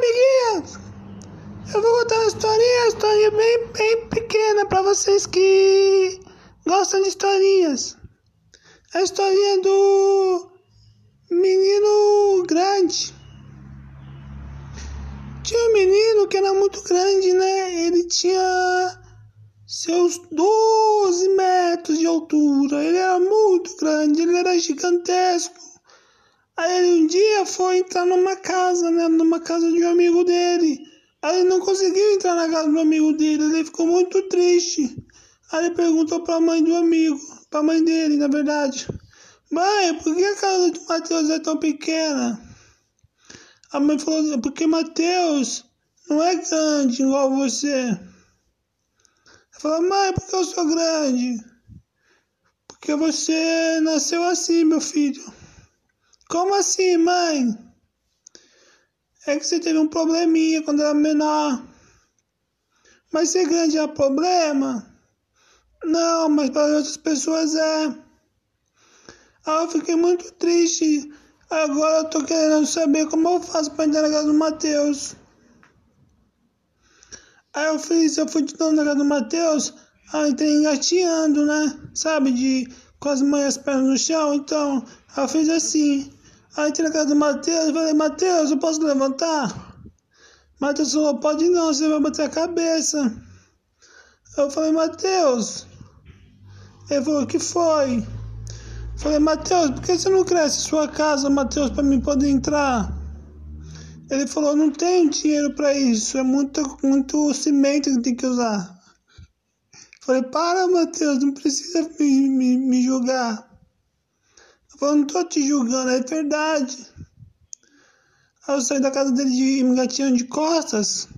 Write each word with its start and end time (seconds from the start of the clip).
amiguinhos! 0.00 0.78
Eu 1.72 1.82
vou 1.82 1.98
contar 1.98 2.16
uma 2.16 2.26
historinha, 2.26 2.80
uma 2.80 2.88
historinha 2.88 3.30
bem, 3.30 3.66
bem 3.68 4.08
pequena 4.08 4.66
para 4.66 4.82
vocês 4.82 5.26
que 5.26 6.20
gostam 6.66 7.02
de 7.02 7.08
historinhas. 7.08 7.96
A 8.94 9.02
historinha 9.02 9.60
do 9.60 10.50
menino 11.30 12.42
grande. 12.48 13.14
Tinha 15.44 15.68
um 15.68 15.72
menino 15.72 16.28
que 16.28 16.36
era 16.36 16.52
muito 16.54 16.82
grande, 16.82 17.32
né? 17.32 17.86
Ele 17.86 18.04
tinha 18.04 19.00
seus 19.66 20.18
12 20.32 21.28
metros 21.30 21.98
de 21.98 22.06
altura. 22.06 22.82
Ele 22.82 22.96
era 22.96 23.20
muito 23.20 23.76
grande, 23.76 24.22
ele 24.22 24.36
era 24.36 24.58
gigantesco. 24.58 25.69
Aí 26.60 26.76
ele 26.76 27.04
um 27.04 27.06
dia 27.06 27.46
foi 27.46 27.78
entrar 27.78 28.04
numa 28.04 28.36
casa, 28.36 28.90
né? 28.90 29.08
Numa 29.08 29.40
casa 29.40 29.72
de 29.72 29.82
um 29.82 29.92
amigo 29.92 30.22
dele. 30.24 30.78
Aí 31.22 31.40
ele 31.40 31.48
não 31.48 31.58
conseguiu 31.58 32.12
entrar 32.12 32.34
na 32.34 32.50
casa 32.50 32.70
do 32.70 32.78
amigo 32.78 33.14
dele, 33.14 33.44
ele 33.44 33.64
ficou 33.64 33.86
muito 33.86 34.28
triste. 34.28 34.94
Aí 35.50 35.64
ele 35.64 35.74
perguntou 35.74 36.22
pra 36.22 36.38
mãe 36.38 36.62
do 36.62 36.76
amigo, 36.76 37.18
pra 37.48 37.62
mãe 37.62 37.82
dele, 37.82 38.18
na 38.18 38.28
verdade. 38.28 38.86
Mãe, 39.50 39.94
por 39.94 40.14
que 40.14 40.22
a 40.22 40.36
casa 40.36 40.70
do 40.70 40.84
Matheus 40.84 41.30
é 41.30 41.38
tão 41.38 41.56
pequena? 41.56 42.38
A 43.72 43.80
mãe 43.80 43.98
falou, 43.98 44.38
porque 44.42 44.66
Matheus 44.66 45.64
não 46.10 46.22
é 46.22 46.34
grande 46.34 47.02
igual 47.02 47.34
você. 47.36 47.72
Ela 47.72 48.00
falou, 49.60 49.88
mãe, 49.88 50.12
por 50.12 50.26
que 50.26 50.36
eu 50.36 50.44
sou 50.44 50.66
grande? 50.66 51.42
Porque 52.68 52.94
você 52.96 53.80
nasceu 53.80 54.22
assim, 54.24 54.62
meu 54.64 54.82
filho. 54.82 55.39
Como 56.30 56.54
assim, 56.54 56.96
mãe? 56.96 57.58
É 59.26 59.36
que 59.36 59.44
você 59.44 59.58
teve 59.58 59.80
um 59.80 59.88
probleminha 59.88 60.62
quando 60.62 60.80
era 60.80 60.94
menor. 60.94 61.60
Mas 63.12 63.30
ser 63.30 63.48
grande 63.48 63.76
é 63.76 63.86
problema? 63.88 64.86
Não, 65.82 66.28
mas 66.28 66.50
para 66.50 66.76
outras 66.76 66.96
pessoas 66.96 67.56
é. 67.56 67.86
Ah, 69.44 69.62
eu 69.62 69.68
fiquei 69.70 69.96
muito 69.96 70.32
triste. 70.34 71.12
Agora 71.50 71.98
eu 71.98 72.10
tô 72.10 72.24
querendo 72.24 72.64
saber 72.64 73.08
como 73.08 73.28
eu 73.28 73.42
faço 73.42 73.72
para 73.72 73.86
entrar 73.86 74.02
na 74.02 74.10
casa 74.10 74.28
do 74.28 74.34
Matheus. 74.34 75.16
Aí 77.52 77.66
eu 77.66 77.78
fiz, 77.80 78.16
eu 78.16 78.28
fui 78.28 78.42
de 78.42 78.56
novo 78.56 78.76
na 78.76 78.84
casa 78.84 78.98
do 78.98 79.04
Matheus, 79.04 79.74
aí 80.12 80.30
entrei 80.30 80.54
engateando, 80.54 81.44
né? 81.44 81.90
Sabe, 81.92 82.30
de 82.30 82.68
com 83.00 83.08
as 83.08 83.20
mãos 83.20 83.56
pernas 83.56 83.88
no 83.88 83.98
chão, 83.98 84.34
então 84.34 84.84
eu 85.16 85.28
fiz 85.28 85.48
assim. 85.48 86.19
Aí 86.56 86.70
entrei 86.70 86.88
na 86.88 86.92
casa 86.92 87.06
do 87.06 87.16
Matheus 87.16 87.70
falei, 87.70 87.94
Matheus, 87.94 88.50
eu 88.50 88.58
posso 88.58 88.82
levantar? 88.82 89.76
Matheus 90.60 90.92
falou, 90.92 91.18
pode 91.18 91.48
não, 91.48 91.72
você 91.72 91.88
vai 91.88 92.00
bater 92.00 92.26
a 92.26 92.28
cabeça. 92.28 93.16
Eu 94.36 94.50
falei, 94.50 94.72
Matheus. 94.72 95.66
Ele 96.90 97.04
falou, 97.04 97.22
o 97.22 97.26
que 97.26 97.38
foi? 97.38 98.04
falei, 98.96 99.18
Matheus, 99.18 99.70
por 99.70 99.82
que 99.82 99.96
você 99.96 100.08
não 100.10 100.24
cresce 100.24 100.60
sua 100.60 100.86
casa, 100.86 101.30
Matheus, 101.30 101.70
para 101.70 101.82
mim 101.82 102.00
poder 102.00 102.28
entrar? 102.28 102.92
Ele 104.10 104.26
falou, 104.26 104.56
não 104.56 104.70
tenho 104.70 105.08
dinheiro 105.08 105.54
para 105.54 105.72
isso, 105.72 106.18
é 106.18 106.22
muito, 106.22 106.60
muito 106.82 107.32
cimento 107.32 107.90
que 107.90 108.02
tem 108.02 108.14
que 108.14 108.26
usar. 108.26 108.78
falei, 110.02 110.22
para, 110.24 110.66
Matheus, 110.66 111.22
não 111.22 111.32
precisa 111.32 111.88
me, 111.98 112.28
me, 112.28 112.56
me 112.58 112.82
julgar. 112.82 113.49
Eu 114.80 114.96
não 114.96 115.04
tô 115.04 115.22
te 115.24 115.46
julgando, 115.46 115.90
é 115.90 116.00
verdade. 116.00 116.86
Aí 118.48 118.54
eu 118.54 118.60
saí 118.60 118.80
da 118.80 118.90
casa 118.90 119.12
dele 119.12 119.30
de 119.30 119.60
engatinhando 119.60 120.16
de 120.16 120.24
costas. 120.24 121.08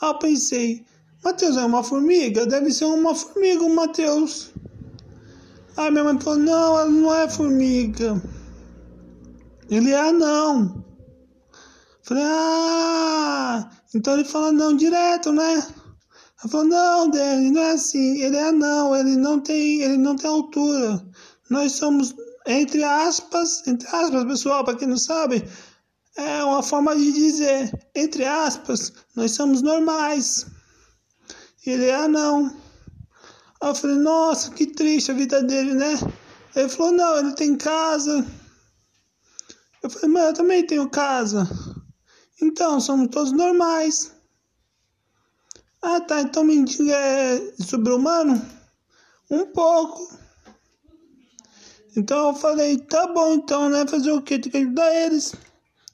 Aí 0.00 0.10
eu 0.10 0.18
pensei, 0.18 0.86
Matheus 1.24 1.56
é 1.56 1.64
uma 1.64 1.82
formiga? 1.82 2.46
Deve 2.46 2.70
ser 2.70 2.84
uma 2.84 3.14
formiga, 3.14 3.64
o 3.64 3.74
Matheus. 3.74 4.52
Aí 5.76 5.90
minha 5.90 6.04
mãe 6.04 6.20
falou, 6.20 6.38
não, 6.38 6.78
ela 6.78 6.90
não 6.90 7.14
é 7.14 7.28
formiga. 7.28 8.22
Ele 9.68 9.90
é 9.90 9.98
anão. 9.98 10.84
Falei, 12.02 12.22
ah, 12.24 13.70
então 13.94 14.14
ele 14.14 14.24
fala 14.24 14.52
não 14.52 14.76
direto, 14.76 15.32
né? 15.32 15.54
Ela 15.54 16.50
falou, 16.50 16.66
não, 16.66 17.10
Dani, 17.10 17.50
não 17.50 17.62
é 17.62 17.72
assim. 17.72 18.20
Ele 18.20 18.36
é 18.36 18.48
anão, 18.48 18.94
ele 18.94 19.16
não 19.16 19.40
tem, 19.40 19.80
ele 19.80 19.96
não 19.96 20.14
tem 20.14 20.30
altura. 20.30 21.04
Nós 21.50 21.72
somos 21.72 22.14
entre 22.46 22.82
aspas, 22.84 23.66
entre 23.66 23.88
aspas, 23.88 24.24
pessoal, 24.24 24.64
para 24.64 24.76
quem 24.76 24.88
não 24.88 24.98
sabe, 24.98 25.46
é 26.16 26.44
uma 26.44 26.62
forma 26.62 26.94
de 26.94 27.12
dizer, 27.12 27.72
entre 27.94 28.24
aspas, 28.24 28.92
nós 29.16 29.32
somos 29.32 29.62
normais. 29.62 30.46
Ele 31.66 31.86
é 31.86 32.06
não. 32.06 32.46
Aí 33.60 33.70
eu 33.70 33.74
falei, 33.74 33.96
nossa, 33.96 34.50
que 34.50 34.66
triste 34.66 35.10
a 35.10 35.14
vida 35.14 35.42
dele, 35.42 35.74
né? 35.74 35.94
Ele 36.54 36.68
falou, 36.68 36.92
não, 36.92 37.18
ele 37.18 37.32
tem 37.34 37.56
casa. 37.56 38.24
Eu 39.82 39.90
falei, 39.90 40.08
mas 40.08 40.24
eu 40.24 40.34
também 40.34 40.66
tenho 40.66 40.88
casa. 40.90 41.48
Então, 42.40 42.80
somos 42.80 43.08
todos 43.08 43.32
normais. 43.32 44.12
Ah, 45.80 46.00
tá, 46.00 46.20
então 46.20 46.44
mendigo 46.44 46.90
é 46.90 47.52
sobre-humano? 47.62 48.40
Um 49.30 49.46
pouco. 49.46 50.16
Então 51.96 52.28
eu 52.28 52.34
falei, 52.34 52.78
tá 52.78 53.06
bom 53.06 53.34
então, 53.34 53.68
né? 53.68 53.86
Fazer 53.86 54.10
o 54.10 54.22
quê? 54.22 54.38
Tem 54.38 54.50
que 54.50 54.58
ajudar 54.58 54.94
eles. 54.94 55.34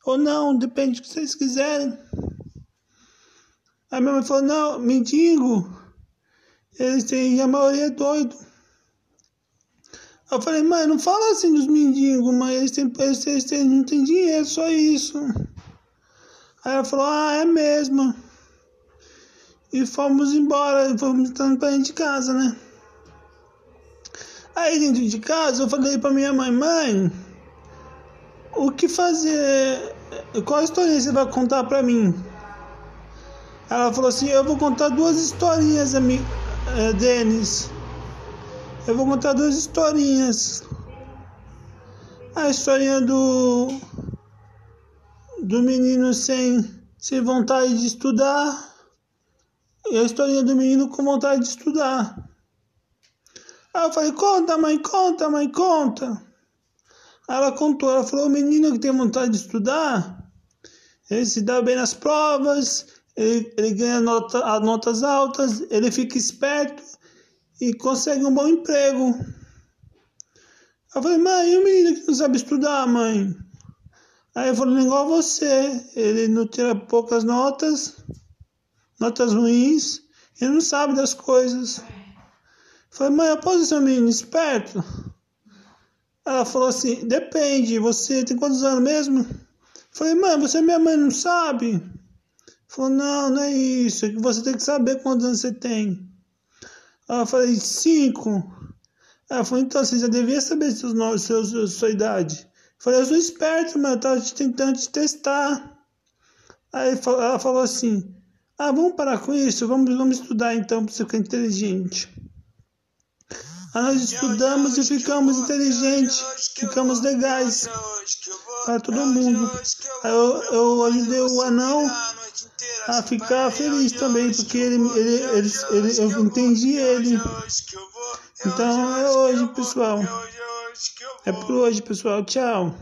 Ou 0.05 0.17
não, 0.17 0.57
depende 0.57 1.01
do 1.01 1.03
que 1.03 1.09
vocês 1.09 1.35
quiserem. 1.35 1.97
Aí 3.91 4.01
minha 4.01 4.15
mãe 4.15 4.23
falou, 4.23 4.43
não, 4.43 4.79
mendigo, 4.79 5.69
eles 6.79 7.05
têm, 7.05 7.41
a 7.41 7.47
maioria 7.47 7.87
é 7.87 7.91
doido. 7.91 8.37
Eu 10.31 10.41
falei, 10.41 10.63
mãe, 10.63 10.87
não 10.87 10.99
fala 10.99 11.33
assim 11.33 11.53
dos 11.53 11.67
mendigos, 11.67 12.33
mãe, 12.33 12.55
eles, 12.55 12.71
têm, 12.71 12.91
eles, 12.99 13.27
eles 13.27 13.45
têm, 13.45 13.65
não 13.65 13.85
têm 13.85 14.05
dinheiro, 14.05 14.45
só 14.45 14.69
isso. 14.69 15.19
Aí 16.65 16.73
ela 16.73 16.85
falou, 16.85 17.07
ah, 17.07 17.33
é 17.33 17.45
mesmo. 17.45 18.15
E 19.73 19.85
fomos 19.85 20.33
embora, 20.33 20.97
fomos 20.97 21.31
estando 21.31 21.59
pra 21.59 21.71
dentro 21.71 21.85
de 21.85 21.93
casa, 21.93 22.33
né? 22.33 22.57
Aí 24.61 24.79
dentro 24.79 25.03
de 25.09 25.19
casa 25.19 25.63
eu 25.63 25.71
falei 25.71 25.97
pra 25.97 26.11
minha 26.11 26.35
mãe, 26.35 26.53
mãe, 26.53 27.11
o 28.55 28.71
que 28.71 28.89
fazer? 28.89 29.97
Qual 30.45 30.63
história 30.63 31.01
você 31.01 31.11
vai 31.11 31.27
contar 31.31 31.65
pra 31.65 31.83
mim? 31.83 32.15
Ela 33.71 33.91
falou 33.91 34.09
assim, 34.09 34.29
eu 34.29 34.45
vou 34.45 34.59
contar 34.59 34.91
duas 34.91 35.17
historinhas, 35.17 35.95
amigo, 35.95 36.25
é, 36.77 36.93
Denis. 36.93 37.71
Eu 38.87 38.95
vou 38.95 39.07
contar 39.07 39.33
duas 39.33 39.57
historinhas. 39.57 40.63
A 42.37 42.51
historinha 42.51 43.01
do 43.01 43.81
do 45.43 45.63
menino 45.63 46.13
sem, 46.13 46.63
sem 46.99 47.23
vontade 47.23 47.79
de 47.79 47.87
estudar 47.87 48.75
e 49.91 49.97
a 49.97 50.03
historinha 50.03 50.43
do 50.43 50.55
menino 50.55 50.91
com 50.91 51.03
vontade 51.03 51.41
de 51.41 51.49
estudar. 51.49 52.30
Aí 53.75 53.85
eu 53.85 53.93
falei, 53.93 54.13
conta, 54.13 54.59
mãe, 54.59 54.79
conta, 54.79 55.31
mãe, 55.31 55.51
conta. 55.51 56.07
Aí 57.29 57.37
ela 57.37 57.53
contou, 57.53 57.91
ela 57.91 58.05
falou, 58.05 58.27
o 58.27 58.31
menino 58.31 58.73
que 58.73 58.81
tem 58.81 58.91
vontade 58.91 59.31
de 59.31 59.37
estudar, 59.37 60.21
ele 61.09 61.25
se 61.25 61.43
dá 61.43 61.63
bem 61.63 61.77
nas 61.77 61.95
provas, 61.95 62.87
ele, 63.17 63.53
ele 63.57 63.75
ganha 63.75 64.01
nota, 64.01 64.59
notas 64.61 65.03
altas, 65.03 65.65
ele 65.71 65.93
fica 65.93 66.19
esperto 66.19 66.83
e 67.61 67.73
consegue 67.75 68.25
um 68.25 68.35
bom 68.35 68.49
emprego. 68.49 69.15
Eu 70.95 71.03
falei, 71.03 71.19
mãe, 71.19 71.53
e 71.53 71.59
o 71.59 71.65
menino 71.65 71.95
que 71.95 72.07
não 72.09 72.15
sabe 72.15 72.37
estudar, 72.37 72.87
mãe? 72.89 73.33
Aí 74.35 74.49
eu 74.49 74.57
falei, 74.57 74.85
igual 74.85 75.07
você, 75.07 75.85
ele 75.95 76.27
não 76.27 76.47
tira 76.49 76.75
poucas 76.75 77.23
notas, 77.23 77.97
notas 78.99 79.33
ruins, 79.33 80.01
ele 80.41 80.55
não 80.55 80.61
sabe 80.61 80.95
das 80.95 81.15
coisas. 81.15 81.81
Falei, 82.91 83.17
mãe, 83.17 83.29
eu 83.29 83.39
posso 83.39 83.65
ser 83.65 83.77
um 83.77 83.83
menino 83.83 84.09
esperto? 84.09 84.85
Ela 86.27 86.45
falou 86.45 86.69
assim, 86.69 87.07
depende, 87.07 87.79
você 87.79 88.25
tem 88.25 88.37
quantos 88.37 88.63
anos 88.65 88.83
mesmo? 88.83 89.27
Falei, 89.93 90.15
mãe, 90.15 90.39
você 90.39 90.59
é 90.59 90.63
minha 90.63 90.79
mãe, 90.79 90.97
não 90.97 91.11
sabe? 91.11 91.83
Falou, 92.69 92.91
não, 92.91 93.31
não 93.31 93.43
é 93.43 93.53
isso, 93.53 94.07
é 94.07 94.11
que 94.11 94.21
você 94.21 94.43
tem 94.43 94.55
que 94.55 94.63
saber 94.63 95.03
quantos 95.03 95.25
anos 95.25 95.41
você 95.41 95.53
tem. 95.53 96.09
Ela 97.09 97.27
falei, 97.27 97.57
cinco. 97.57 98.43
Ela 99.29 99.45
falou, 99.45 99.65
então 99.65 99.85
você 99.85 99.99
já 99.99 100.09
devia 100.09 100.41
saber 100.41 100.71
seus 100.73 100.93
nomes, 100.93 101.23
seus, 101.23 101.73
sua 101.73 101.91
idade. 101.91 102.49
Falei, 102.79 103.01
eu 103.01 103.07
sou 103.07 103.17
esperto, 103.17 103.79
mas 103.79 103.93
eu 103.93 104.01
tava 104.01 104.21
tentando 104.21 104.79
te 104.79 104.89
testar. 104.89 105.79
Aí 106.73 106.99
ela 107.07 107.39
falou 107.39 107.63
assim, 107.63 108.15
ah, 108.59 108.73
vamos 108.73 108.95
parar 108.95 109.19
com 109.19 109.33
isso, 109.35 109.67
vamos, 109.67 109.97
vamos 109.97 110.21
estudar 110.21 110.55
então 110.55 110.85
para 110.85 110.95
você 110.95 111.05
ficar 111.05 111.19
inteligente. 111.19 112.09
Nós 113.75 114.03
estudamos 114.03 114.77
e 114.79 114.85
ficamos 114.85 115.39
inteligentes, 115.39 116.25
ficamos 116.57 117.01
legais 117.01 117.69
para 118.65 118.81
todo 118.81 119.07
mundo. 119.07 119.51
Eu, 120.03 120.43
eu 120.53 120.85
ajudei 120.87 121.21
o 121.21 121.43
anão 121.43 121.89
a 122.89 123.03
ficar 123.03 123.51
feliz 123.53 123.93
também, 123.93 124.33
porque 124.33 124.59
ele, 124.59 124.77
ele, 124.99 125.23
ele, 125.37 125.53
ele, 125.71 126.01
eu 126.01 126.21
entendi 126.21 126.77
ele. 126.77 127.21
Então 128.45 128.97
é 128.99 129.11
hoje, 129.11 129.47
pessoal. 129.49 130.01
É 131.25 131.33
por 131.33 131.53
hoje, 131.53 131.81
pessoal. 131.83 132.25
Tchau. 132.25 132.75